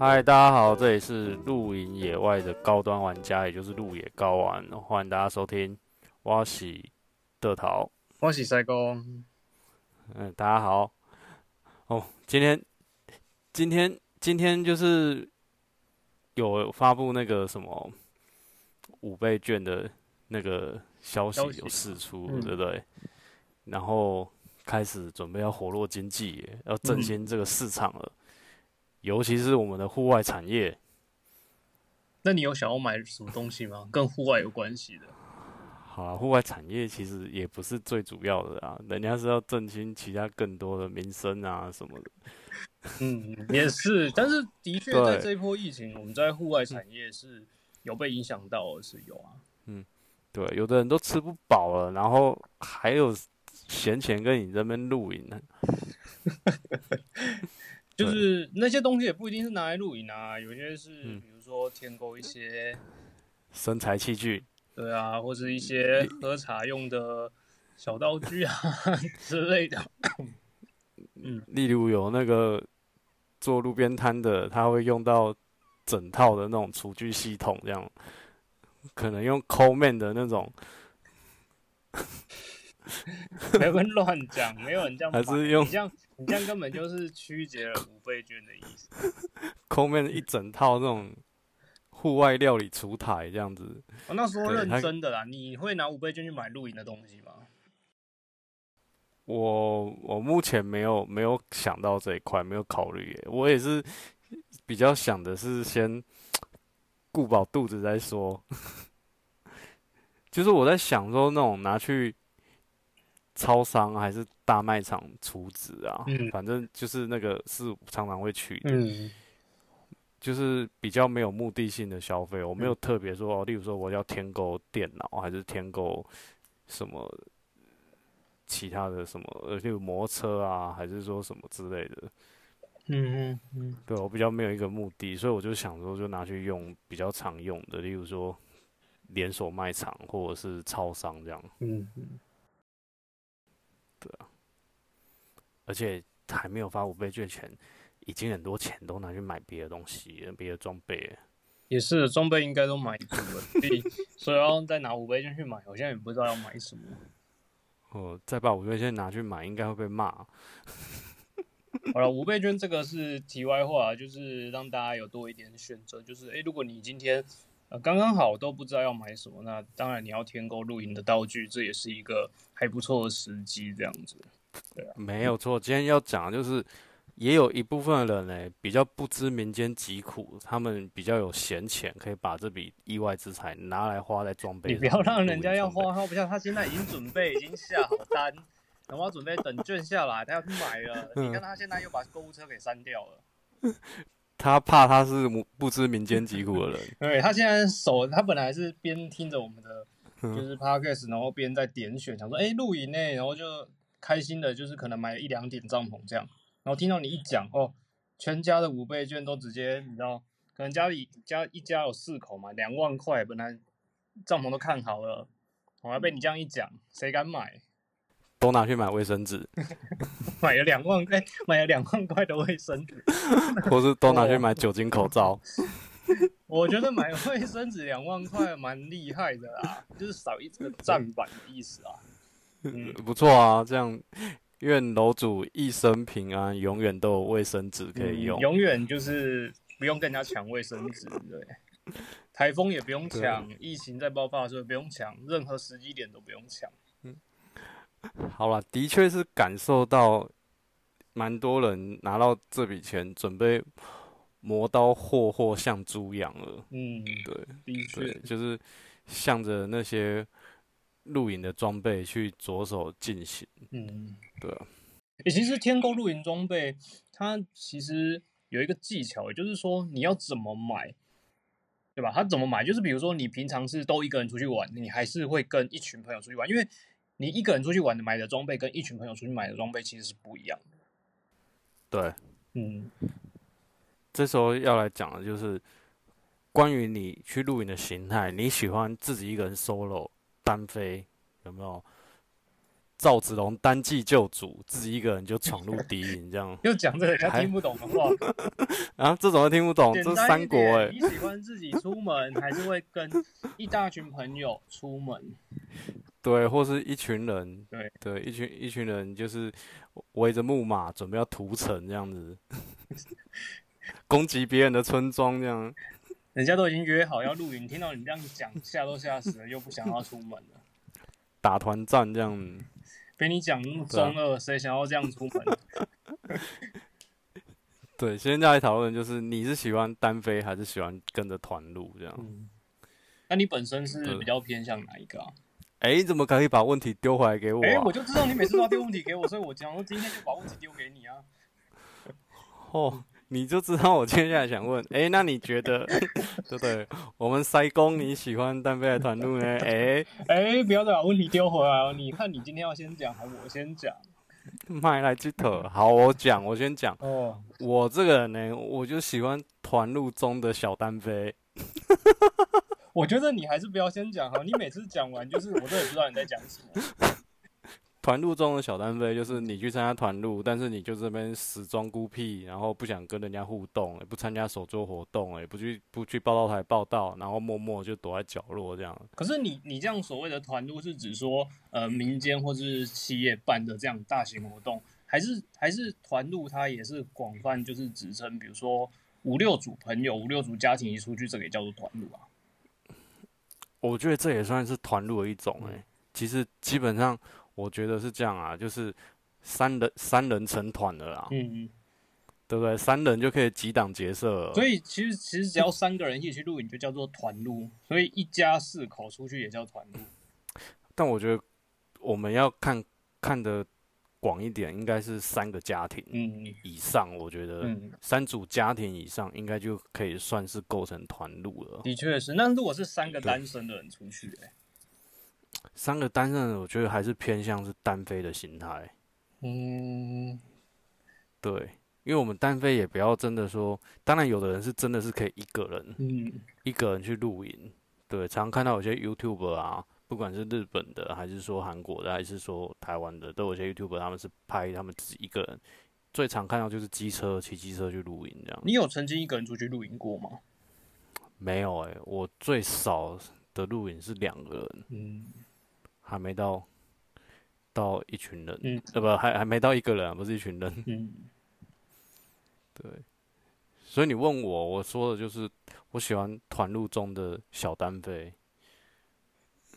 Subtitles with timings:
[0.00, 5.76] 嗨，大家好，这里是露营野外的高端玩家，也就是露野高玩，欢迎大家收听
[6.22, 6.90] 挖喜
[7.38, 7.86] 的桃。
[8.18, 8.96] 我是赛哥，
[10.14, 10.90] 嗯，大家好。
[11.88, 12.58] 哦，今天
[13.52, 15.28] 今天今天就是
[16.32, 17.92] 有发布那个什么
[19.00, 19.86] 五倍券的
[20.28, 22.82] 那个消息有释出，嗯对不对？
[23.64, 24.26] 然后
[24.64, 28.12] 开始准备要活络经济，要振兴这个市场了，
[29.00, 30.78] 尤其是我们的户外产业。
[32.22, 33.88] 那你有想要买什么东西吗？
[33.92, 35.06] 跟户外有关系的？
[35.86, 42.10] 好啊，户外产业其实也不是最主要的啊，人家是要振兴其他更多的民生啊什么的。
[43.00, 47.44] 嗯，也是，但是的确 在这一波疫情，我们在户外产业是
[47.82, 49.32] 有被影响到的，是有啊。
[49.66, 49.84] 嗯
[50.32, 53.14] 对，有的人都吃不饱了，然后还有
[53.52, 55.40] 闲钱跟你这边露营呢。
[58.00, 61.20] 就是那些东西也不一定是拿来露营啊，有些是嗯。
[61.20, 62.76] 比如说添购一些，
[63.52, 67.30] 身材器具，对啊，或是一些喝茶用的
[67.76, 68.54] 小道具啊
[69.20, 69.82] 之类的。
[71.22, 72.62] 嗯，例如有那个
[73.40, 75.34] 做路边摊的，他会用到
[75.84, 77.90] 整套的那种厨具系统，这样。
[78.94, 80.50] 可能用 Coleman 的那种，
[83.58, 85.90] 没有人乱讲，没有人这样， 还是用这样，
[86.20, 88.90] 你这样根本就是曲解了五倍券的意思。
[89.70, 91.16] Coleman 一整套那种
[91.88, 93.82] 户外料理厨台这样子。
[94.06, 97.32] 我、那说认真的啦，你会拿五倍券去买露营的东西吗？
[99.24, 103.24] 我我目前没有没有想到这一块，没有考虑耶。
[103.26, 103.82] 我也是
[104.66, 106.04] 比较想的是先
[107.10, 108.44] 顾饱肚子再说。
[110.30, 112.14] 就是我在想说，那种拿去
[113.40, 119.10] 超商还是大卖场储值啊，嗯反正就是那个是常常会去的，嗯
[120.20, 122.44] 就是比较没有目的性的消费。
[122.44, 126.04] 我没有特别说，哦，例如说我要添购电脑，还是添购
[126.66, 127.10] 什么
[128.46, 132.02] 其他的什么，呃，例如摩托车啊，还是说什么之类的。
[132.88, 138.36] 嗯嗯嗯，对我比较没有一个目的，所以我就想说，就拿去用比较常用的，例如说
[139.08, 141.42] 连锁卖场或者是超商这样。
[141.60, 142.20] 嗯嗯，
[145.70, 147.48] 而且还没有发五倍券前，
[148.00, 151.16] 已经很多钱都拿去买别的东西，别的装备了。
[151.68, 153.80] 也是装备应该都买足了，所以
[154.18, 156.82] 所以要再拿五倍券去买，我现在也不知道要买什么。
[157.90, 160.10] 哦，再把五倍券拿去买，应该会被骂。
[161.94, 166.02] 好了，五倍券这个是题外话，就是让大家有多一点选择。
[166.02, 167.24] 就是诶，如果你今天
[167.68, 173.72] 呃刚刚好都不知道要买什么，那当然你要添购露营的道具，这也是一个还不错的时机。
[173.72, 174.16] 这样子，
[174.96, 176.64] 没有错，今天要讲的就是，
[177.16, 184.76] 也有一部分的人呢，比较不知民间疾苦，他们比较有闲钱，可以把这笔意外之财拿来花在装备上。
[184.76, 188.32] 你不要让人家要花，他不像，他现在已经准备，已经下好单，
[188.88, 191.10] 然后准备等券下来，他要去买了。
[191.16, 193.74] 你看他现在又把购物车给删掉了。
[194.38, 196.80] 他怕他是不不知民间疾苦的人。
[196.98, 199.86] 对他现在手，他本来是边听着我们的
[200.22, 203.44] 嗯就是 podcast，然后边在点选，想说哎露营呢，然后就
[204.00, 206.26] 开心的，就是可能买一两点帐篷这样，
[206.62, 207.72] 然后听到你一讲哦，
[208.18, 210.22] 全家的五倍券都直接你知道，
[210.56, 213.58] 可能家里家一家有四口嘛，两万块本来
[214.24, 215.28] 帐篷都看好了，
[215.82, 217.60] 我还被你这样一讲，谁敢买？
[218.38, 219.46] 都拿去买卫生纸，
[220.40, 223.04] 买了两万块，买了两万块的卫生纸，
[223.68, 225.38] 或是都拿去买酒精口罩。
[226.46, 231.92] 我觉得买卫生纸两万块蛮厉害的啦，就是少一个 站板的意思啊。
[232.62, 234.00] 嗯， 不错啊，这样
[234.58, 238.38] 愿楼主一生平安，永远都有卫生纸可以用。
[238.38, 241.40] 嗯永远就是不用跟人家抢卫生纸，对。
[242.32, 246.70] 台风也不用抢，疫情在爆发的时候也不用抢，任何时机点都不用抢。
[248.30, 250.26] 好了，的确是感受到
[251.12, 253.62] 蛮多人拿到这笔钱，准备
[254.40, 256.64] 磨刀霍霍向猪养了。
[256.70, 258.58] 嗯，对的对，确，就是
[259.06, 260.26] 向着那些
[261.04, 263.46] 露营的装备去着手进行。
[263.70, 264.66] 嗯，对啊，
[265.24, 266.76] 欸其实天购露营装备，
[267.12, 270.94] 它其实有一个技巧，也就是说你要怎么买，
[271.94, 272.10] 对吧？
[272.12, 276.66] 它怎么买，就是比如说你平常是都一个人出去玩，你还是会跟一群朋友出去玩，因为
[277.18, 280.78] 你一个人出去玩的买的装备跟一群朋友出去买的装备其实是不一样的。
[281.90, 282.14] 对，
[282.54, 282.90] 嗯
[284.12, 285.60] 这时候要来讲的就是
[286.52, 290.10] 关于你去露营的形态，你喜欢自己一个人 solo
[290.50, 291.06] 单飞，
[291.44, 291.84] 有没有？
[292.98, 298.10] 赵子龙单骑救主，自己一个人就闯入敌营，这样又讲这个人家还听不懂的话。
[298.96, 303.08] 啊，这种都听不懂，这是三国哎、点，你喜欢自己出门，还是会跟
[303.56, 305.34] 一大群朋友出门？
[306.20, 309.50] 对，或是一群人，对对，一群一群人就是
[310.12, 312.36] 围着木马准备要屠城这样子，
[314.06, 315.72] 攻击别人的村庄这样。
[316.32, 320.60] 人家都已经约好要露营，听到你这样讲，吓都吓死了，又不想要出门了。
[321.40, 322.58] 打团战这样，
[323.16, 325.44] 被你讲那么中二，谁想要这样出门？
[327.98, 332.14] 对，现在来讨论就是你是喜欢单飞还是喜欢跟着团路这样？
[332.18, 332.48] 嗯，
[333.28, 335.26] 那你本身是比较偏向哪一个啊？
[335.80, 337.82] 哎、你怎么可以把问题丢回来给我、哎、啊？
[337.84, 341.16] 我就知道你每次都要丢问题给我，所以我讲我今天就把问题丢给你啊。
[342.72, 346.00] 哦，你就知道我接下来想问，哎、那你觉得，对
[346.50, 346.84] 不对？
[347.16, 349.46] 我们塞工你喜欢单飞还是团路呢？
[349.64, 351.92] 哎、哎、不要再把问题丢回来哦！
[351.96, 353.94] 你看你今天要先讲，还是我先讲？
[354.66, 361.32] 麦来鸡头，好，我讲，我先讲，哦，我这个人呢，我就喜欢团路中的小单飞。
[362.92, 367.06] 我觉得你还是不要先讲好，你每次讲完就是我都也不知道你在讲什么。
[368.10, 379.00] 团路中的小单飞就是你去参加团路，但是你就这边死装孤僻，然后不想跟人家互动，也不参加手作活动，也不去不去报道台报道，然后默默就躲在角落这样。
[379.14, 388.90] 可是你你这样所谓的团路是指说，呃，民间或是企业办的这样大型活动，还是还是团路它也是广泛就是指称，比如说
[389.22, 392.26] 五六组朋友、五六组家庭一出去，这个也叫做团路啊。
[393.78, 397.16] 我觉得这也算是团路的一种哎、其实基本上
[397.60, 398.94] 我觉得是这样啊，就是
[399.42, 401.70] 三人三人成团了啦，嗯嗯，
[402.48, 402.76] 对不对？
[402.76, 404.54] 三人就可以几档结社了。
[404.54, 410.00] 所以其实其实只要三个人一起去露营就叫做团路，所以一家四口出去也叫团路。
[410.94, 411.42] 但我觉得
[412.00, 412.82] 我们要看
[413.20, 413.64] 看的
[414.18, 417.16] 广一点，应该是三个家庭嗯以上。
[417.16, 421.80] 我觉得嗯，三组家庭以上，应该就可以算是构成团路了。
[421.82, 422.34] 的确是。
[422.34, 424.52] 那如果是三个单身的人出去、欸，
[425.74, 428.92] 三个单人，我觉得还是偏向是单飞的心态。
[429.40, 430.38] 嗯，
[431.40, 431.70] 对，
[432.04, 436.32] 因为我们单飞也不要真的说，当然有的人是真的是可以一个人嗯
[436.64, 437.72] 一个人去露营。
[438.08, 445.60] 对，常看到有些 YouTuber 啊，不管是日本的，还是说韩国的，还是说台湾的，都有些 YouTuber 他们是拍他们自己一个人。
[446.12, 448.62] 最常看到就是机车骑机车去露营这样。
[448.64, 450.30] 你有曾经一个人出去露营过吗？
[451.38, 453.18] 没有诶、我最少
[453.54, 455.26] 的露营是两个人，嗯
[456.10, 456.62] 还没到
[457.72, 460.84] 到一群人，嗯呃不还还没到一个人、啊，不是一群人。
[460.86, 461.12] 嗯，
[462.74, 462.90] 对，
[463.84, 465.48] 所以你问我，我说的就是
[465.92, 468.34] 我喜欢团路中的小单飞。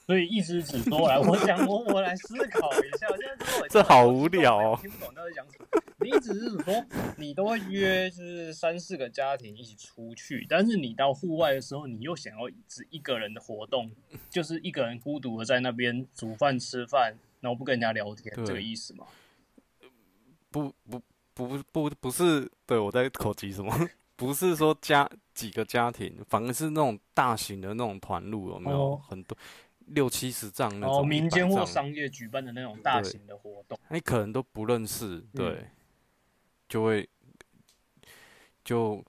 [0.06, 5.83] 所以意思是指说，来，我想我我来思考一下，我现在知道我这好无聊哦听不懂讲什么。
[6.04, 6.86] 你意思是说，
[7.18, 13.92] 你都会约就是三四个家庭一起出去，但是你到户外的时候，你又想要只一个人的活动，
[14.30, 19.06] 就是一个人孤独的在那边煮饭吃饭，然后不跟人家聊天，这个意思吗？
[20.52, 21.02] 不不
[21.34, 23.74] 不不不是，对我在口急什么？
[24.16, 29.36] 不是说家几个家庭，反而是那种大型的那种团路，有没有、哦很多
[29.88, 31.08] 六七十丈那哦，种？
[31.08, 35.68] 民间或商业举办的那种大型的活动，你可能都不认识，对，嗯
[36.74, 37.08] 就会
[38.66, 39.06] 就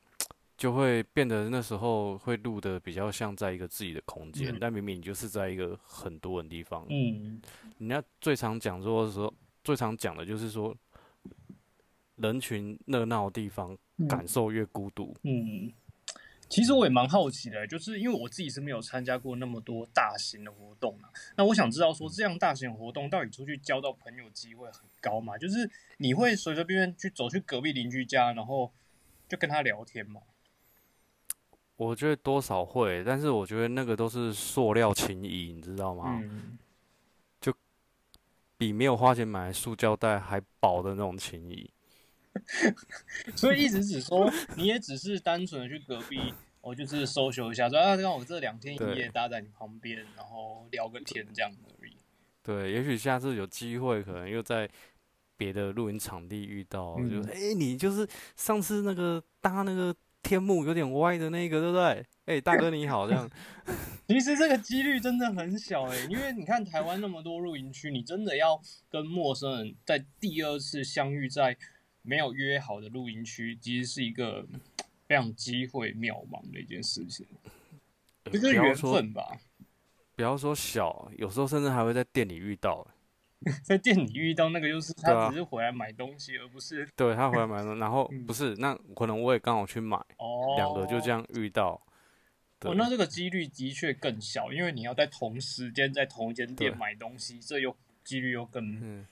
[0.54, 6.84] 就会变得那时候会录的比较像在一个自己的空间，嗯但明明你就是在一个很多人地方。
[6.90, 7.40] 嗯
[7.78, 10.76] 人家最常讲说的时候，最常讲的就是说，
[12.16, 13.74] 人群热闹的地方，
[14.10, 15.16] 感受越孤独。
[15.22, 15.72] 嗯，
[16.48, 21.08] 其实我也蛮好奇的，就是因为我自己是没有参加过那么多大型的活动嘛。
[21.36, 25.36] 那我想知道说，这样大型的活动到底出去交到朋友机会很高吗？
[25.38, 28.72] 就是你会随随便便去走去隔壁邻居家，然后
[29.28, 30.20] 就跟他聊天吗？
[31.76, 36.20] 我觉得多少会，但是我觉得那个都是塑料情谊，你知道吗？
[36.22, 36.56] 嗯，
[38.56, 41.68] 比没有花钱买塑胶袋还薄的那种情谊。
[43.36, 51.50] 所以一直只说，你也只是单纯的去隔壁，我就是 social 一下，说啊，让我这两天一夜搭在你旁边，然后聊个天这样
[51.80, 51.92] 而已。
[52.42, 54.68] 对，也许下次有机会，可能又在
[55.36, 62.06] 别的露营场地遇到，嗯就哎、诶你就是上次那个搭那个天幕有点歪的那个，对不对？
[62.26, 63.28] 哎、大哥你好，这样
[64.08, 68.60] 其实这个几率真的很小哎、因为你看台湾那么多露营区，你真的要
[68.90, 71.56] 跟陌生人在第二次相遇在
[72.06, 74.46] 没有约好的露营区，其实是一个
[75.06, 77.26] 非常机会渺茫的一件事情，
[78.24, 79.40] 呃这就是缘分吧。
[80.14, 82.86] 不要说小，有时候甚至还会在店里遇到。
[83.62, 91.10] 在店里遇到那个，就是他只是回来买东西，而不是对他回来买东西，然后嗯不是那可能我也刚好去买，哦，两个就这。
[91.10, 91.80] 样遇到。
[92.58, 99.06] 对哦，那这个几率的确更小，因为你要在同时间在同一间店对买东西，这又几率又更嗯，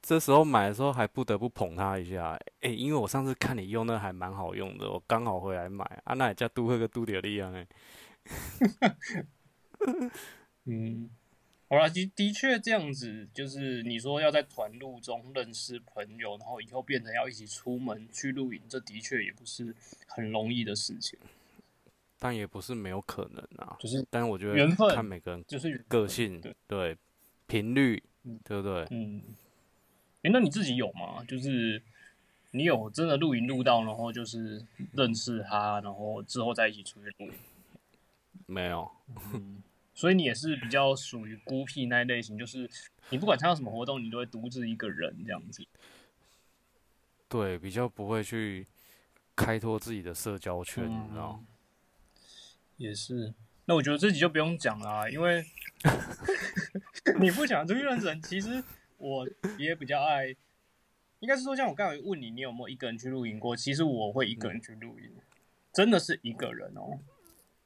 [0.00, 5.84] 这时候买的时候还不得不捧他一下、哎、因为我上次看你用那还蛮好用的，我刚好回来买。
[6.04, 7.66] 啊，那也叫都会个都点力啊，哎，
[10.64, 11.10] 嗯，
[11.68, 19.74] 好啦，的的确这样子，就是你说要在团路中认识朋友，然后以后变成要一起出门去露营，这的确也不是
[20.06, 21.18] 很容易的事情，
[22.18, 26.54] 但也不是没有可能啊，就是但我觉得缘分看每个人就是个性，对。
[26.68, 26.96] 对，
[27.46, 28.86] 频率嗯，对不对？
[28.90, 29.20] 嗯，
[30.22, 31.24] 诶，那你自己有吗？
[31.26, 31.82] 就是
[32.52, 37.32] 你有真的露营露到，然后就是认识他，然后之后再一起出去露营，
[38.46, 38.90] 没有，
[39.34, 39.62] 嗯，
[39.94, 42.68] 所以你也是比较属于孤僻那一类型，就是
[43.10, 45.66] 你不管参加什么活动，你都会独自一个人这样子。
[47.28, 48.66] 对，比较不会去
[49.34, 51.38] 开拓自己的社交圈，你知道？
[51.40, 51.46] 嗯
[52.78, 53.32] 也是。
[53.66, 55.44] 那我觉得这集就不用讲了、因为
[57.20, 58.64] 你不想出去认识人，其实
[59.02, 59.26] 我
[59.58, 60.28] 也比较爱，
[61.18, 63.56] 应该是说像我刚才问你，你有没有一个人去露营过？
[63.56, 65.10] 其实我会一个人去露营，
[65.72, 67.00] 真的是一个人哦。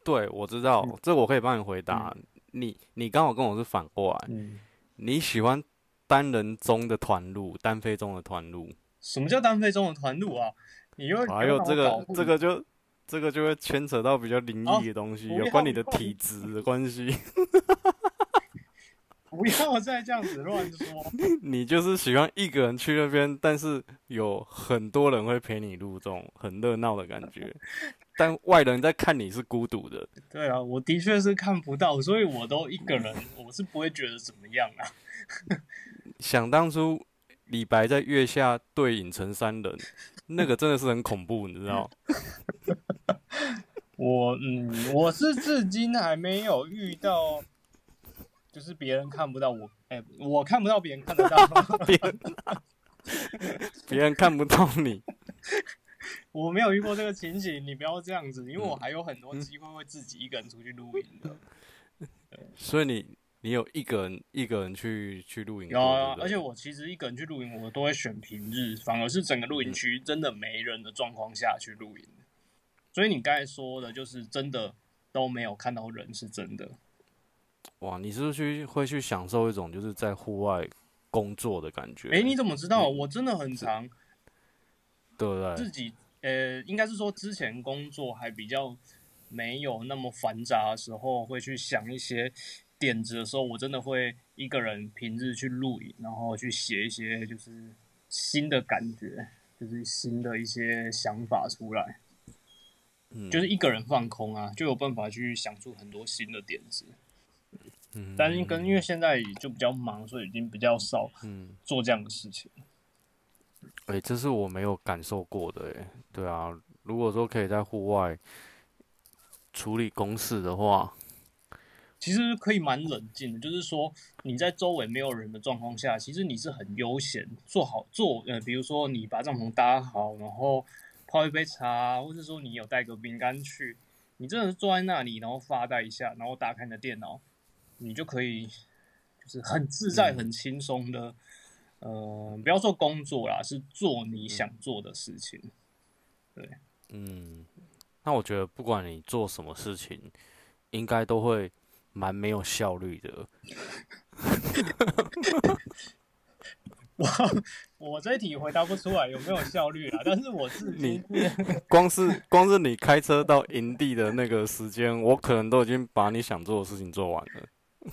[0.03, 2.17] 对，我知道，嗯这我可以帮你回答。
[2.53, 4.59] 你你刚好跟我是反过来，嗯，
[4.97, 5.63] 你喜欢
[6.07, 8.73] 单人中的团路，单飞中的团路。
[9.01, 10.51] 什么叫单飞中的团路啊？
[10.97, 12.65] 你又还有这个这个个就
[13.07, 17.15] 这个就会牵扯到比较灵异的东西，哦有关你的体质的关系。
[19.31, 20.87] 不要再这样子乱说。
[21.43, 27.55] 你就是喜欢一个人去那边，但是有很多人会陪你入这种很热闹的感觉，
[28.17, 30.09] 但外人在看你是孤独的。
[30.31, 34.87] 对啊，我的确是看不到，所以我都一个人，我是不会觉得怎么样啊。
[36.21, 37.05] 想当初
[37.47, 39.77] 李白在月下对影成三人，
[40.27, 41.91] 那个真的是很恐怖，你知道？
[43.97, 47.43] 我嗯，我是至今还没有遇到，
[48.57, 51.37] 就是别人看不到我，哎、我看不到别人看得到，
[53.87, 55.03] 别人看不到你。
[56.33, 61.37] 我没有遇过这个情形，你不要这样子，因为我还有很多机会会自己一个人出去露营的。
[62.57, 72.05] 所以你你有一个人一个人去去露营过，有啊对，不对而且我其实一个人去露营，我都会选平日，反而是整个露营区真的没人的状况下去露营。
[72.95, 74.75] 所以你刚才说的，就是真的
[75.13, 76.79] 都没有看到人，是真的。
[77.81, 80.67] 哇，你是不是去会去享受一种就是在户外
[81.11, 82.11] 工作的感觉？
[82.11, 82.89] 哎、你怎么知道？
[82.89, 83.89] 我真的很常
[85.19, 85.57] 对不对？
[85.57, 85.93] 自己，
[86.23, 88.77] 呃，应该是说之前工作还比较
[89.29, 92.33] 没有那么繁杂的时候，会去想一些
[92.79, 97.75] 点子的时候，我真的会一个人平日去录影，然后去写一些就是
[98.09, 102.01] 新的感觉，就是新的一些想法出来，
[103.11, 106.87] 嗯就是一个人放空啊，就有办法去想出很多新的点子。
[107.95, 112.51] 嗯但是跟因为现在就比较忙，所以已经比较少嗯，做这样的事情。
[113.87, 115.91] 哎、这是我没有感受过的哎。
[116.13, 116.51] 对啊，
[116.83, 118.19] 如果说可以在户外
[119.53, 120.93] 处理公事的话，
[121.99, 130.65] 其实可以蛮冷静的，就是说你在周围没有人的状况下，其实你是很悠闲，做好做呃，比如说你把帐篷搭好，然后
[131.07, 133.77] 泡一杯茶，或者说你有带个饼干去，
[134.19, 137.21] 你真的是坐在那里，然后发呆一下，然后打开你的电脑，
[137.79, 141.15] 你就可以就是很自在、嗯很轻松的，
[141.81, 145.41] 呃，不要说工作啦，是做你想做的事情。
[146.35, 146.49] 对
[146.91, 147.45] 嗯，
[148.05, 150.13] 那我觉得不管你做什么事情，
[150.71, 151.51] 应该都会
[151.93, 153.29] 蛮没有效率的。
[156.97, 157.07] 我
[157.77, 161.03] 我这一题回答不出来有没有效率啦，但是我是你
[161.69, 167.47] 光是光是你开车到营地的那个时间，我可能都已经把你想做的事情做完了。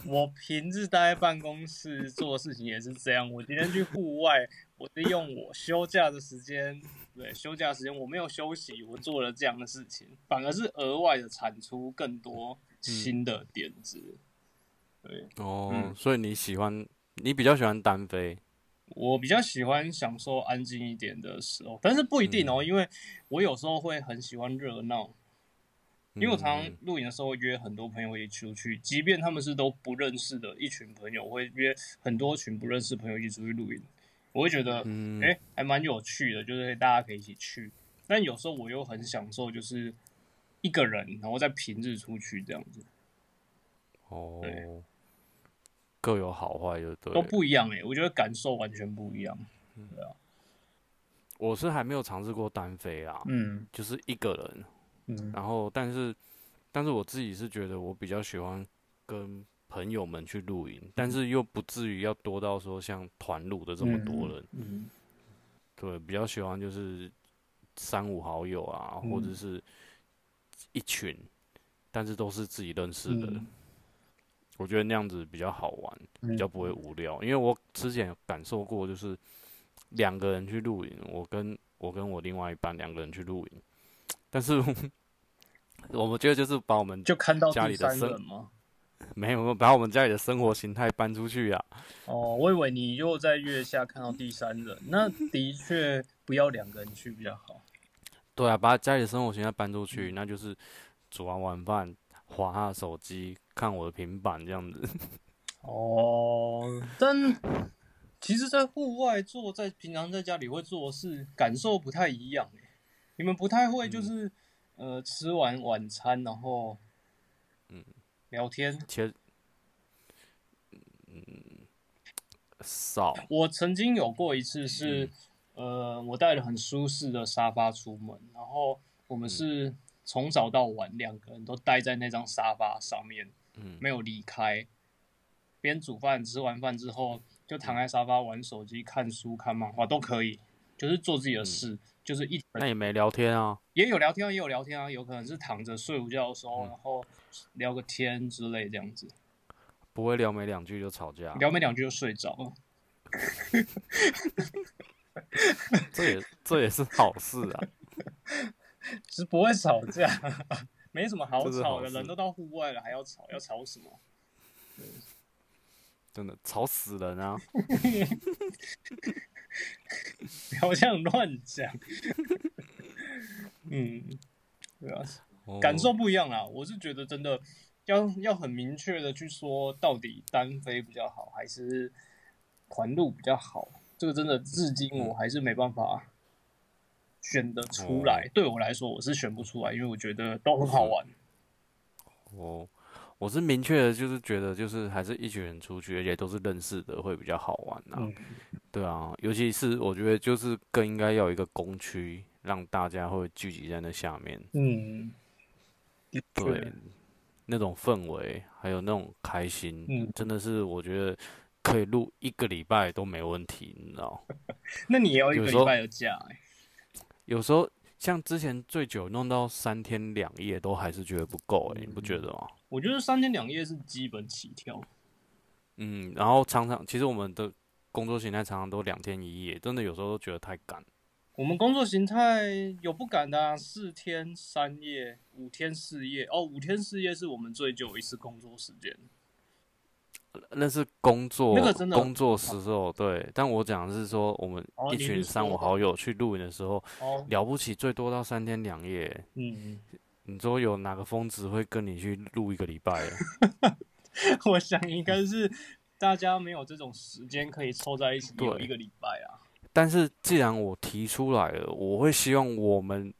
[0.05, 3.31] 我平日待在办公室做的事情也是这样。
[3.31, 4.39] 我今天去户外，
[4.77, 6.81] 我是用我休假的时间，
[7.15, 14.17] 对休假时间我没有休息，我做了这样的事情，反而是额外的产出更多新的点子。
[15.01, 16.85] 对哦，嗯所以你喜欢，
[17.15, 18.37] 你比较喜欢单飞。
[18.95, 22.87] 我比较喜欢享受安静一点的时候，但是不一定哦，因为
[23.29, 25.13] 我有时候会很喜欢热闹。
[26.15, 33.81] 因为我常常嗯露营的时候会约很多朋友一起出去，即便他们是都不认识的一群朋友，我会约很多群不认识的朋友一起出去露营。
[34.31, 37.71] 我会觉得，嗯哎、还蛮有趣的，就是大家可以一起去。
[38.07, 39.93] 但有时候我又很享受，就是
[40.61, 42.83] 一个人，然后在平日出去这样子。
[44.09, 44.41] 哦，
[45.99, 47.13] 各有好坏，就对。
[47.13, 49.37] 都不一样哎、我觉得感受完全不一样。
[51.39, 54.65] 我是还没有尝试过单飞啊，嗯就是一个人，
[55.07, 55.31] 嗯。
[55.33, 56.15] 然后但是
[56.71, 58.65] 但是我自己是觉得我比较喜欢
[59.05, 64.85] 跟朋友们去露营，但是又不至于要多到说像团露的这么多人，嗯。
[65.75, 67.11] 对，比较喜欢就是
[67.75, 69.35] 三五好友啊，或者嗯。
[69.35, 69.63] 是
[70.71, 71.17] 一群，
[71.91, 73.45] 但是都是自己认识的，嗯。
[74.57, 77.21] 我觉得那样子比较好玩，嗯比较不会无聊。
[77.23, 79.17] 因为我之前感受过，就是
[79.89, 83.61] 两个人去露营，我跟我跟我另外一半两个人去露营，
[84.29, 84.53] 但是
[85.89, 88.49] 我们觉得就是把我们就看到家里的生人吗？
[89.15, 91.63] 没有把我们家里的生活形态搬出去啊。
[92.05, 97.61] 哦，我以为你又在月下看到第三人，那的确不要两个人去比较好。
[98.33, 100.55] 对啊，把家里的生活形态搬出嗯去，那就是
[101.11, 101.95] 煮完晚饭，
[102.25, 104.81] 划下手机，看我的平板这样子。
[105.61, 107.15] 哦，但
[108.19, 112.62] 其实，在户外做，在平常在家里会做的事，感受不太一样欸
[113.15, 114.31] 你们不太会就是、
[114.75, 116.77] 呃吃完晚餐，然后
[117.69, 117.83] 嗯。
[118.29, 118.79] 聊天。
[118.87, 119.13] 其实，
[121.07, 121.67] 嗯，
[122.61, 125.11] 少，我曾经有过一次是，嗯
[125.65, 129.19] 呃，我带了很舒适的沙发出门，然后我嗯。
[129.19, 133.77] 们是从早到晚两个人都待在那张沙发上面，嗯。
[133.79, 134.67] 没有离开。
[135.61, 140.39] 边煮饭，吃完饭之后就躺在沙发玩手机、看书、看漫画都可以，
[140.75, 143.57] 就是做自己的事，就是一那也没聊天啊。
[143.73, 147.05] 也有聊天，也有聊天啊，有可能是躺着睡午觉的时候，嗯然后
[147.53, 149.07] 聊个天之类这样子，
[149.93, 152.53] 不会聊没两句就吵架，聊没两句就睡着了。
[155.93, 157.67] 这也这也是好事啊。
[159.09, 160.09] 是不会吵架，
[160.91, 163.99] 没什么好吵的，人都到户外了还要吵，要吵什么？
[166.11, 167.37] 真的吵死人啊！
[170.59, 171.73] 不要这样乱讲。
[173.69, 174.19] 嗯，
[174.79, 175.03] 对啊，
[175.45, 176.43] 哦感受不一样啦。
[176.45, 177.39] 我是觉得真的
[177.85, 181.91] 要要很明确的去说，到底单飞比较好，还是
[182.69, 183.71] 团路比较好？
[183.97, 186.11] 这个真的至今我还是没办法
[187.21, 188.29] 选得出来。
[188.33, 191.07] 对我来说，我是选不出来，因为我觉得都很好玩。
[192.31, 192.67] 我
[193.23, 197.95] 我是明确的，就是觉得就是还是一群人出去，而且都是认识的，会比较好玩啊。
[198.01, 198.13] 嗯，
[198.69, 204.37] 对啊，尤其是我觉得就是更应该要有一个公区，让大家会聚集在那下面。
[204.51, 205.09] 嗯，
[206.33, 206.69] 对，，
[207.45, 211.17] 那种氛围还有那种开心，嗯真的是我觉得
[211.61, 214.21] 可以录一个礼拜都没问题，你知道？
[214.89, 216.37] 那你也要一个礼拜的假、欸，
[217.23, 217.69] 有时候
[218.03, 222.47] 像之前最久弄到三天两夜，都还是觉得不够诶、你不觉得吗？
[222.67, 224.81] 我觉得三天两夜是基本起跳。
[225.77, 227.49] 嗯，然后常常其实我们的
[227.93, 230.83] 工作形态常常都两天一夜，真的有时候都觉得太赶。
[231.37, 236.25] 我们工作形态有不赶的、啊，四天三夜、五天四夜。
[236.25, 238.93] 哦，五天四夜是我们最久一次工作时间。
[240.51, 249.25] 那是工作，那个真的工作时候对，但我讲的是说，我们一群三五好友去露营的时候，哦，了不起最多到三天两夜。
[249.35, 249.79] 嗯，
[250.23, 253.77] 你说有哪个疯子会跟你去录一个礼拜的？
[254.45, 255.51] 我想应该是
[255.97, 259.41] 大家没有这种时间可以凑在一起有一个礼拜啊。
[259.71, 263.13] 但是既然我提出来了，我会希望我们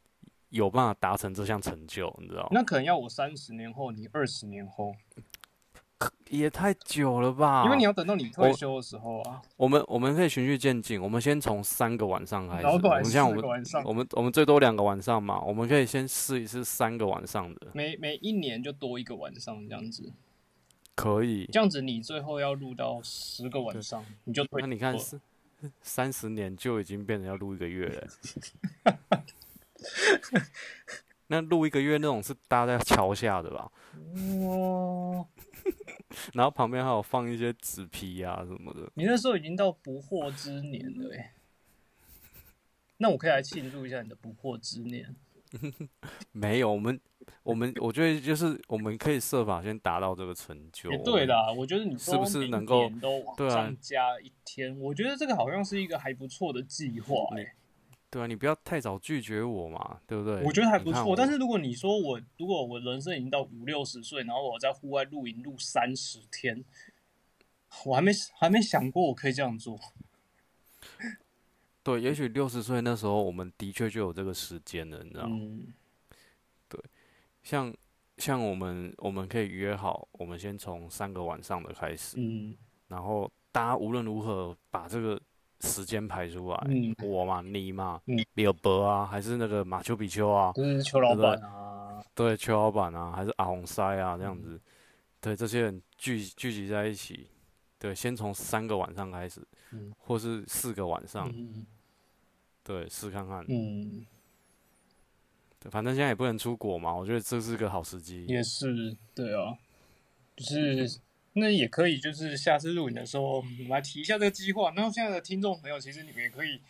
[0.49, 2.49] 有办法达成这项成就，你知道吗？
[2.51, 4.93] 那可能要我三十年后，你二十年后，
[6.29, 7.63] 也太久了吧？
[7.65, 9.41] 因为你要等到你退休的时候啊。
[9.57, 12.65] 我们我们可以循序渐进，我们先从三个晚上开始。
[12.65, 13.43] 我们像我们
[13.85, 20.11] 我们我们最多两个晚上嘛，我们可以先试一试三个晚上的，每每一年就多一个晚上这样子。
[20.95, 21.49] 可以。
[21.51, 28.07] 这样子你最后要录到十个晚上，你就退那你看休了是三十年就已经变成要录一个月了。
[31.27, 33.71] 那录一个月那种是搭在桥下的吧？
[34.45, 35.25] 哦，
[36.33, 38.91] 然后旁边还有放一些纸皮啊什么的。
[38.95, 41.33] 你那时候已经到不惑之年了哎。
[42.97, 45.15] 那我可以来庆祝一下你的不惑之年。
[46.31, 46.99] 没有，我们
[47.43, 50.91] 我们我觉得就是我们可以设法先达到这个成就。
[50.91, 52.89] 也对啦，我觉得你是不是能够
[53.37, 57.29] 对啊上加一天，我觉得这个好像是一个还不错的计划。
[58.13, 60.43] 对啊，你不要太早拒绝我嘛，对不对？
[60.43, 66.63] 我觉得还不错，但是如果你说我如果我人生已经到五六十岁，然后我在户外露营露三十天，
[67.85, 69.79] 我还没还没想过我可以这样做。
[71.81, 75.35] 对，也许六十岁那时候，我们的确就有这个时间了，你知道吗？
[75.39, 75.73] 嗯，
[77.41, 77.73] 像
[78.19, 82.55] 像我们我们可以约好，我们先从三个晚上的开始，嗯，
[82.87, 85.19] 然后大家无论如何把这个
[85.63, 94.41] 时间排出来，嗯，我嘛，你嘛嗯，比尔博啊，还是那个马丘比丘啊，就是邱老板啊，对，邱老板啊，还是阿红塞啊，这样嗯。
[94.43, 94.61] 子，
[95.21, 97.27] 对，这些人聚聚集在一起，
[97.79, 99.93] 对，先从三个晚上开始，嗯。
[99.97, 101.65] 或是四个晚上，嗯。
[102.61, 104.05] 对，试看看，嗯，
[105.59, 108.25] 对，反正现在也不能出国嘛，我觉得这是个好时机。
[108.25, 109.57] 也是，对啊，
[110.35, 110.99] 就是
[111.33, 114.71] 那也可以，就是下次录影的时候，我们来提一下这个计划。
[114.71, 116.61] 然后现在的听众朋友，其实你们也可以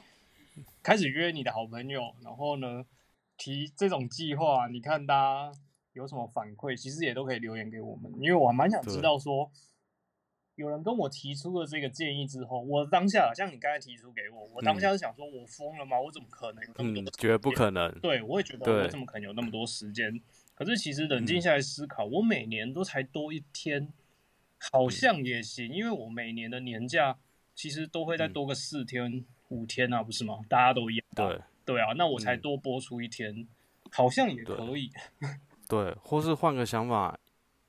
[0.82, 2.86] 开始约你的好朋友，然后呢
[3.38, 5.60] 提这种计划，你看大家
[5.94, 9.52] 有什么反馈，其实也都可以留言给我们，因为我还蛮想知道说。
[10.56, 16.00] 有人跟我提出了这个建议之后，我当下像你刚才提出给我，我当下是想说，我疯了吗？
[16.00, 17.92] 我怎么可能有那么多嗯的，绝不可能。
[18.02, 20.22] 对，我也觉得我怎么可能有那么多时间？
[20.54, 23.92] 可是其实冷静下来思考，我每年都才多一天，
[24.72, 27.18] 好像也行，因为我每年的年假
[27.54, 30.40] 其实都会再多个四天、五天啊，不是吗？
[30.48, 31.06] 大家都一样。
[31.16, 33.48] 对对啊，那我才嗯多播出一天，
[33.92, 34.90] 好像也可以。
[35.68, 37.18] 对，或是换个想法，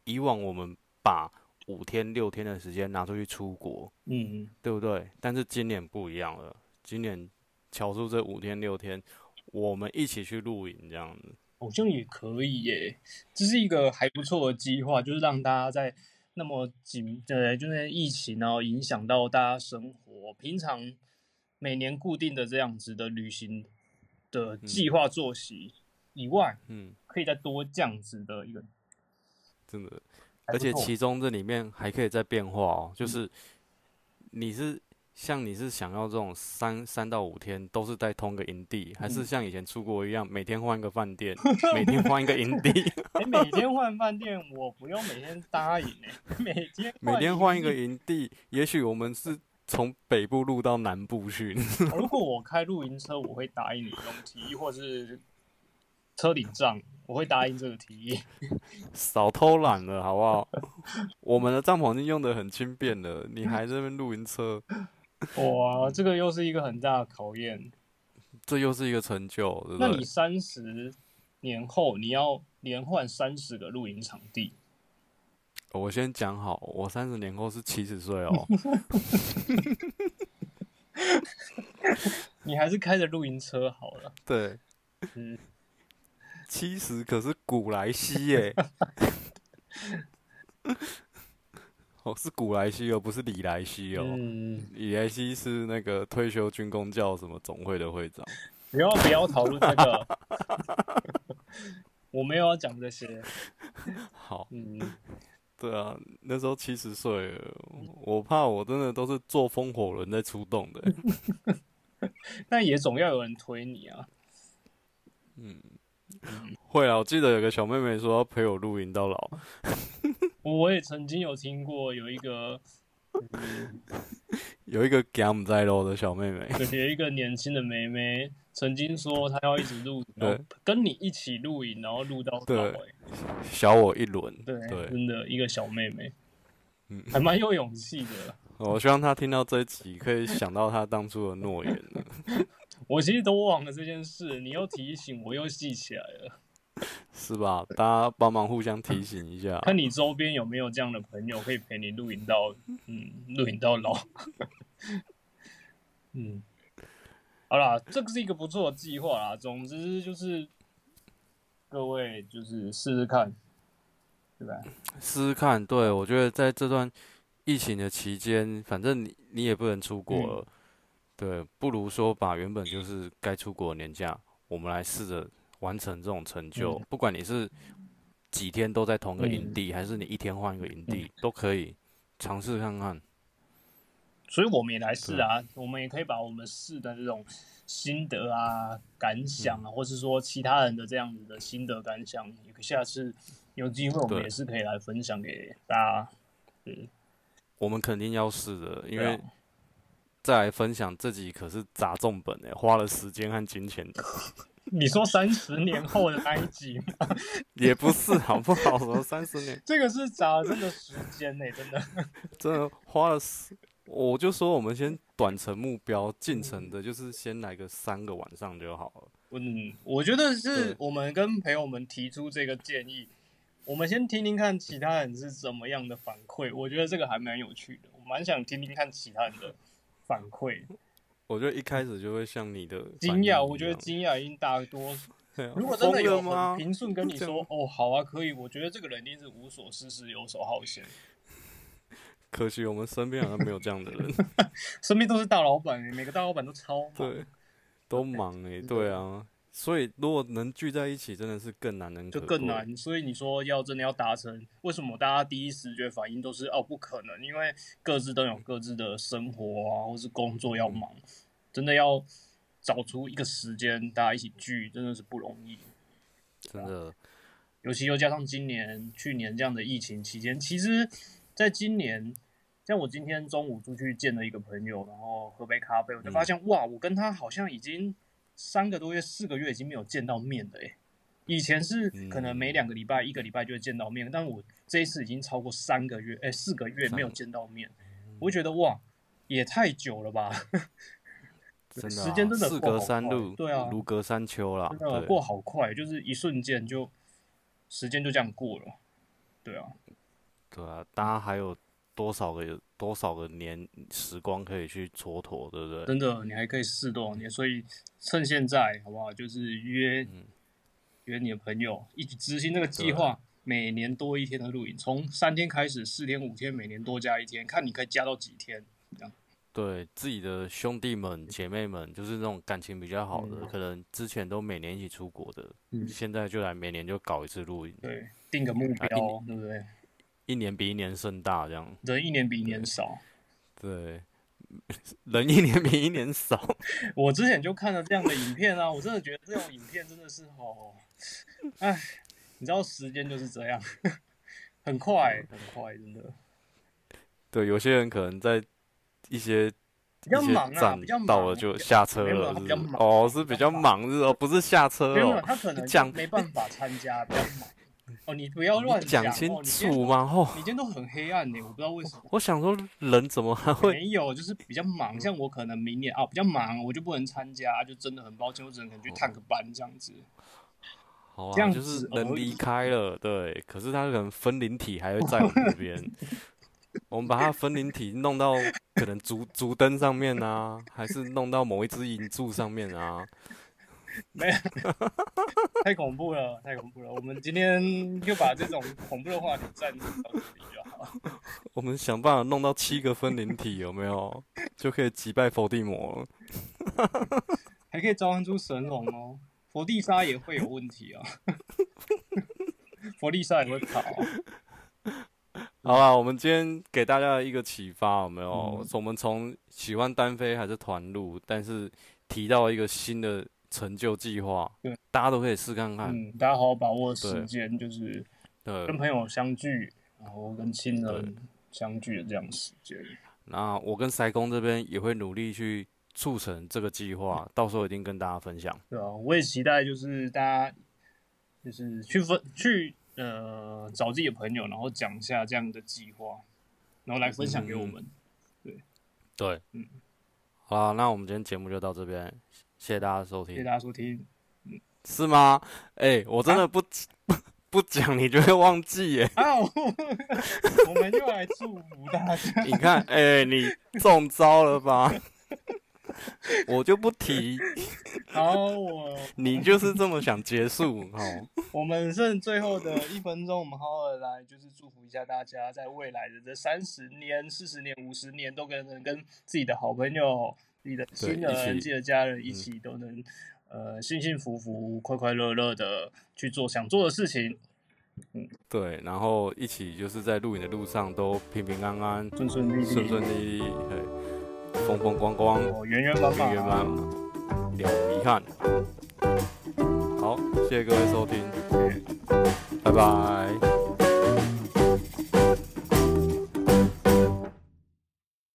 [0.04, 1.30] 以往我们把
[1.66, 5.08] 五天六天的时间拿出去出国，嗯，对不对？
[5.20, 7.28] 但是今年不一样了，今年
[7.70, 9.02] 乔叔这五天六天，
[9.46, 11.34] 我们一起去露营这样子。
[11.58, 12.98] 好像也可以耶，
[13.32, 15.94] 这是一个还不错的计划，就是让大家在
[16.34, 20.92] 那么紧，对，就是疫情然后影响到大家生活，平常
[21.58, 23.64] 每年固定的这样子的旅行
[24.30, 25.72] 的计划作息
[26.12, 28.64] 以外，嗯，可以再多这样子的一个，
[29.66, 30.02] 真的，
[30.46, 33.30] 而且其中这里面还可以再变化哦，就是
[34.32, 34.80] 你是
[35.14, 41.36] 像你是想要这种三三到五天都是在同个营地，还是嗯像以前出国一样，每天换一个饭店，
[41.72, 42.70] 每天换一个营地，
[43.12, 51.56] 哎，每天换饭店，我不用每天答应哎，每天每天换一个营营地，也许我们是从北部录到南部去，
[51.96, 55.20] 如果我开露营车，我会答应你这种提议，或是
[56.16, 58.18] 车顶帐，我会答应这个提议。
[58.92, 60.48] 少偷懒了好不好？
[61.20, 64.62] 我们的帐篷已经用的很轻便了，你还在那边露营车，
[65.36, 67.72] 哇，这个又是一个很大的考验。
[68.46, 69.88] 这又是一个成就，对不那？
[69.96, 70.94] 你三十
[71.40, 74.54] 年后你要连换三十个露营场地，
[75.72, 78.46] 我先讲好，我三十年后是七十岁哦。
[82.42, 84.12] 你还是开着露营车好了。
[84.26, 84.58] 对，
[85.14, 85.38] 嗯，
[86.46, 88.54] 七十可是古来稀耶。
[92.04, 94.04] 哦，是古莱西哦，不是李莱西哦。
[94.06, 98.24] 嗯，李莱西是那个退休军工教什么总会的会长。
[98.70, 100.06] 不要不要讨论这个，
[102.10, 103.22] 我没有要讲这些。
[104.12, 104.78] 好，嗯，
[105.58, 107.54] 对啊，那时候七十岁了，
[108.02, 110.82] 我怕我真的都是坐风火轮在出动的。
[112.50, 114.06] 那也总要有人推你啊。
[115.36, 115.58] 嗯
[116.68, 119.30] 会啊，我记得有个小妹妹说要陪我露营到老。
[120.44, 122.60] 我也曾经有听过有一个，
[124.66, 132.94] 有一个 gam 在喽的小妹妹，对，有一个年轻的妹妹曾经说她要一直露营，然后对跟你一起录影，然后录到老、对欸。
[133.42, 134.34] 小我一轮。
[134.44, 136.12] 对，对，真的一个小妹妹，
[136.90, 138.36] 嗯还蛮有勇气的。
[138.58, 142.04] 我希望她听到这一集可以想到她当初的诺言了。
[142.86, 146.40] 我其实都忘了这件事，你又提醒我，又记起来了。
[147.14, 147.64] 是吧？
[147.76, 149.60] 大家帮忙互相提醒一下。
[149.60, 152.54] 看你周边有没有这样的朋友，可以陪你露营到，
[152.86, 153.96] 嗯，露营到老。
[156.12, 156.42] 嗯，
[157.48, 159.36] 好啦，这个是一个不错的计划啦。
[159.36, 160.48] 总之就是，
[161.68, 163.32] 各位就是试试看，
[164.38, 164.60] 对吧？
[165.00, 166.90] 试试看，对我觉得在这段
[167.44, 170.46] 疫情的期间，反正你你也不能出国了，
[171.16, 175.28] 对，不如说把原本就是该出国的年假，我们来试着
[175.64, 176.74] 完成这种成就。
[176.78, 176.86] 嗯。
[176.88, 177.50] 不管你是
[178.30, 179.54] 几天都在同个营嗯。
[179.54, 181.74] 地，还是你一天换一个营地，都可以
[182.18, 183.00] 尝试看看。
[184.28, 187.24] 所以我们也来试啊，我们也可以把我们试的这种
[187.66, 193.14] 心得啊、感想啊，或是说其他人的这样子的心得感想，也下次
[193.54, 196.08] 有机会我们也是可以来分享给大家。
[196.64, 196.88] 对，
[197.58, 199.20] 我们肯定要试的，因为
[200.20, 204.02] 再来分享自己可是砸重本诶、花了时间和金钱的，
[204.72, 207.08] 你说三十年后的那一集吗，
[207.54, 208.78] 也不是好不好？
[208.78, 211.82] 什么三十年， 这个是砸了真的时间呢、真的。
[212.38, 213.54] 真的花了十，
[213.86, 219.08] 我就说我们先短程目标，进程的就是先来个三个晚上就好了。
[219.30, 223.08] 嗯，我觉得是我们跟朋友们提出这个建议，
[223.64, 229.54] 我们先听听看其他人是怎么样的反馈，我觉得这个还蛮有趣的，我蛮想听听看其他人的
[230.06, 230.62] 反馈。
[231.26, 234.96] 我觉得一开始就会像你的惊讶，我觉得惊讶已经大多。
[235.56, 240.84] 如果真的有很平顺跟你说，哦，好啊，可以，我觉得这个人一定是无所事事、游手好闲。
[242.30, 244.14] 可惜我们身边好像没有这样的人，
[244.82, 247.24] 身边都是大老板，每个大老板都超忙，对，
[247.88, 249.26] 都忙哎，对啊。
[249.56, 252.76] 所以，如果能聚在一起，真的是更难能就更难。
[252.76, 257.24] 所以你说要真的要达成，为什么大家第一时觉反应都是哦不可能？
[257.24, 260.92] 因为各自都有各自的生活啊，或是工作要忙，
[261.52, 262.04] 真的要
[262.60, 265.60] 找出一个时间大家一起聚，真的是不容易。
[266.40, 266.92] 真的，
[267.62, 270.90] 尤其又加上今年、去年这样的疫情期间，其实
[271.32, 272.12] 在今年，
[272.66, 277.94] 像我今天中午出去见了一个朋友，然后喝杯咖啡，我就发现哇，我跟他好像已经。
[278.36, 280.76] 三个多月、四个月已经没有见到面了诶，
[281.26, 287.70] 以前是可能每两个礼拜、一个礼拜就会见到面，但我这一次已经超过三个月，哎，四个月没有见到面，
[288.20, 288.80] 我觉得哇，
[289.26, 290.30] 也太久了吧！
[291.70, 296.90] 真的，时间真的四隔三路，对啊，如隔三秋了，真的过好快，就是一瞬间就
[297.68, 298.78] 时间就这样过了，
[299.42, 299.72] 对啊，
[300.50, 301.56] 对啊，大家还有。
[301.94, 305.86] 多少个多少个年时光可以去蹉跎，对不对？
[305.86, 307.30] 真的，你还可以试多少年？
[307.30, 307.64] 所以
[308.00, 309.12] 趁现在好不好？
[309.12, 310.06] 就是约
[311.04, 318.64] 约你的朋友一起执行这个计划，每年多一天的露营，从三天开始，四天、五天，每年多加一天，看你可以加到几天。
[318.96, 319.12] 这样
[319.52, 325.54] 对自己的兄弟们、姐妹们，就是那种感情比较好的，可能之前都每年一起出国的，
[325.86, 328.88] 现在就来每年就搞一次露营，对，定个目标，
[329.26, 329.64] 对不对？
[330.26, 332.98] 一年比一年盛大，这样人一年比一年少，
[333.60, 334.00] 对，
[335.04, 336.56] 人一年比一年少。
[336.96, 340.72] 我之前就看了这样的影片啊，我真的觉得这种影片真的是哦，
[341.58, 341.78] 哎，
[342.38, 343.60] 你知道时间就是这样，
[344.64, 346.14] 很快很快，真的。
[347.30, 348.42] 对，有些人可能在
[349.08, 349.50] 一些
[350.00, 352.34] 比较忙啊，比较到了就下车了，
[352.78, 357.48] 哦，是比较忙是哦，不是下车哦，他可能讲 没办法参加，比较忙。
[358.06, 360.06] 哦，你不要乱讲清楚嘛！
[360.06, 362.02] 吼，你今天都很黑暗呢，我不知道为什么。
[362.10, 364.12] 我想说，人怎么还会没有？
[364.12, 369.94] 就是比较忙，像我可能明年啊比较忙，我就不能参加，就真的很抱歉，我只能可能去探个班这样子。
[371.14, 375.90] 好啊，就是人离开了，对，可是他可能分灵体还会在我们这边。
[376.90, 378.34] 我们把他分灵体弄到
[378.74, 383.06] 可能竹竹灯上面啊，还是弄到某一只银柱上面啊？
[384.12, 384.34] 没有，
[385.64, 386.92] 太恐怖了，太恐怖了。
[386.92, 390.88] 我们今天就把这种恐怖的话题暂停到这里就好。
[391.52, 394.24] 我们想办法弄到七个分灵体，有没有？
[394.56, 396.08] 就可以击败伏地魔了。
[397.70, 399.18] 还可以召唤出神龙哦。
[399.52, 401.02] 佛地沙也会有问题啊。
[402.98, 403.82] 佛地沙也会跑。
[405.62, 408.66] 好吧，我们今天给大家一个启发，有没有？
[408.72, 411.70] 我们从喜欢单飞还是团路，但是
[412.08, 413.24] 提到一个新的。
[413.54, 415.88] 成就计划，对，大家都可以试看看。
[415.94, 418.04] 嗯，大家好好把握时间，就是
[418.42, 421.14] 跟朋友相聚，然后跟亲人
[421.52, 422.76] 相聚的这样时间。
[423.26, 428.58] 那我跟塞工这边也会努力去促成这个计划，到时候一定跟大家分享。
[428.68, 430.56] 对啊，我也期待就是大家
[431.44, 436.18] 就是去分去呃找自己的朋友，然后讲一下这样的计划，
[436.86, 437.86] 然后来分享给我们。
[438.42, 438.58] 对
[439.16, 439.64] 对，嗯，
[440.42, 442.12] 好，那我们今天节目就到这边。
[442.64, 444.06] 谢谢大家收听，谢谢大家收听，
[444.86, 445.38] 是吗？
[445.74, 446.62] 哎，我真的不
[447.04, 447.14] 不
[447.50, 449.10] 不讲，你就会忘记耶。
[449.16, 449.36] 啊，
[450.68, 452.42] 我们就来祝福大家。
[452.42, 454.90] 你看，哎，你中招了吧？
[456.48, 457.36] 我就不提。
[458.08, 461.28] 好，我你就是这么想结束哦。
[461.52, 470.34] 我们剩最后的一分钟，我们好好的来，就是祝福一下大家，在未来的这三十年、四十年、五十年，都跟能跟自己的好朋友。
[470.64, 473.02] 你的亲人、自己的家人一起都能，
[473.48, 477.36] 呃，幸幸福福、快快乐乐的去做想做的事情。
[478.12, 488.22] 嗯，对，然后一起就是在录影的路上都平平安安、顺顺利利、顺顺利利，对，风风光光、圆圆满满、圆圆满满，了遗憾。
[490.00, 491.22] 好，谢谢各位收听，
[492.64, 493.53] 拜拜。